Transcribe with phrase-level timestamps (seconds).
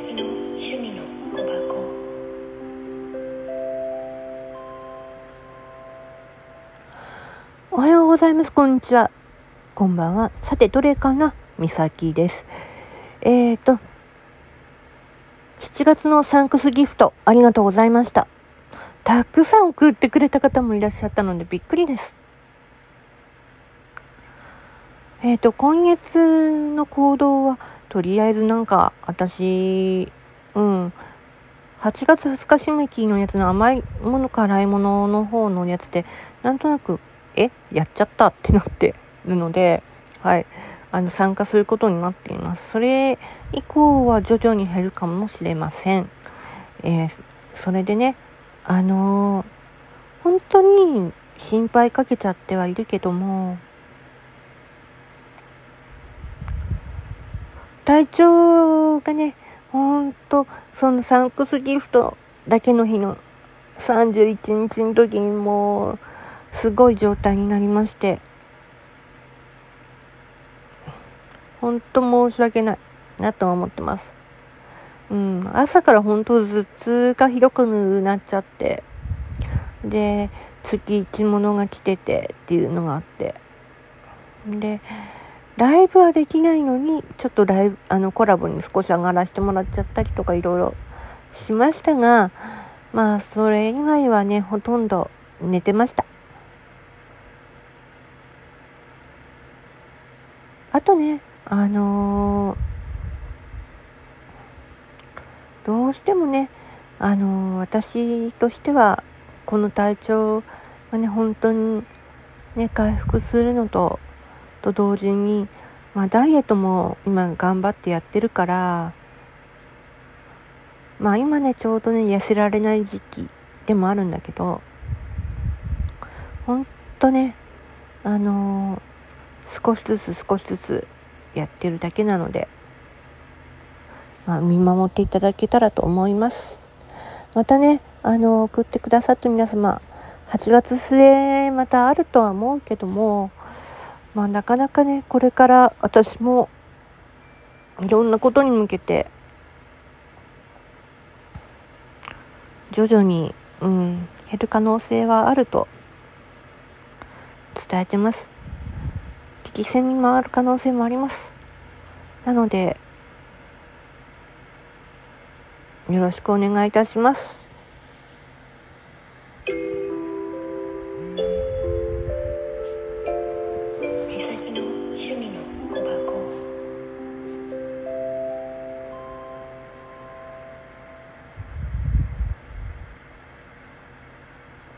[0.00, 1.46] きの趣味の小箱。
[7.70, 8.52] おはようございます。
[8.52, 9.10] こんにちは。
[9.74, 10.30] こんばんは。
[10.42, 11.34] さてどれかな？
[11.58, 12.46] みさきです。
[13.22, 13.78] えーと
[15.60, 18.28] 7月のサンクスギフトありがとうございました。
[19.02, 22.14] たくさん送ってくれた方もいらっしゃったのでびっくりです。
[25.22, 27.58] えっ、ー、と今月の行動は
[27.88, 30.10] とりあえずなんか、私、
[30.54, 30.92] うん、
[31.80, 36.04] 8月2日締め切りのやつの甘いもの辛いものの方のやつで、
[36.42, 36.98] なんとなく
[37.36, 38.94] えやっちゃったってなって
[39.26, 39.82] るので、
[40.20, 40.46] はい、
[40.90, 42.62] あの参加することになっています。
[42.72, 43.18] それ
[43.52, 46.10] 以降は徐々に減るかもしれません。
[46.82, 47.10] えー、
[47.54, 48.16] それでね、
[48.64, 49.46] あのー、
[50.24, 53.58] 本当に心配かけちゃってはいるけども、
[57.86, 59.36] 体調がね、
[59.70, 62.16] ほんと、そのサンクスギフト
[62.48, 63.16] だけの日の
[63.78, 65.98] 31日の時にもう、
[66.60, 68.18] すごい状態になりまして、
[71.60, 72.78] 本当申し訳ない
[73.20, 74.12] なとは思ってます。
[75.08, 77.64] うん、朝から本当頭痛がひどく
[78.02, 78.82] なっちゃって、
[79.84, 80.28] で、
[80.64, 83.36] 月一物が来ててっていうのがあって、
[84.44, 84.80] で、
[85.56, 90.74] ライブはできないのに、ちょっとライブ、あの、コラボに少し上がらせてもらっちゃったりとかいろいろ
[91.32, 92.30] しましたが、
[92.92, 96.04] まあ、それ以外はね、ほとんど寝てました。
[100.72, 106.50] あとね、あのー、どうしてもね、
[106.98, 109.02] あのー、私としては、
[109.46, 110.42] この体調
[110.90, 111.82] がね、本当に
[112.56, 113.98] ね、回復するのと、
[114.66, 115.48] と同時に、
[115.94, 118.92] まあ、ダイエットも今頑張ってやってるから、
[120.98, 123.28] まあ今ね、ちょうどね、痩せられない時期
[123.66, 124.62] でもあるんだけど、
[126.46, 126.66] ほん
[126.98, 127.34] とね、
[128.04, 128.96] あのー
[129.64, 130.86] 少しずつ少しずつ
[131.34, 132.48] やってるだけなので、
[134.26, 136.68] まあ、見守っていただけたらと思います。
[137.34, 139.80] またね、あの、送ってくださった皆様、
[140.28, 143.30] 8月末またあるとは思うけども、
[144.16, 146.48] まあなかなかね、これから私も
[147.82, 149.10] いろんなことに向けて、
[152.72, 155.68] 徐々に、うん、減る可能性はあると
[157.68, 158.26] 伝えてます。
[159.42, 161.30] 危機戦に回る可能性もあります。
[162.24, 162.78] なので、
[165.90, 167.45] よろしくお願いいたします。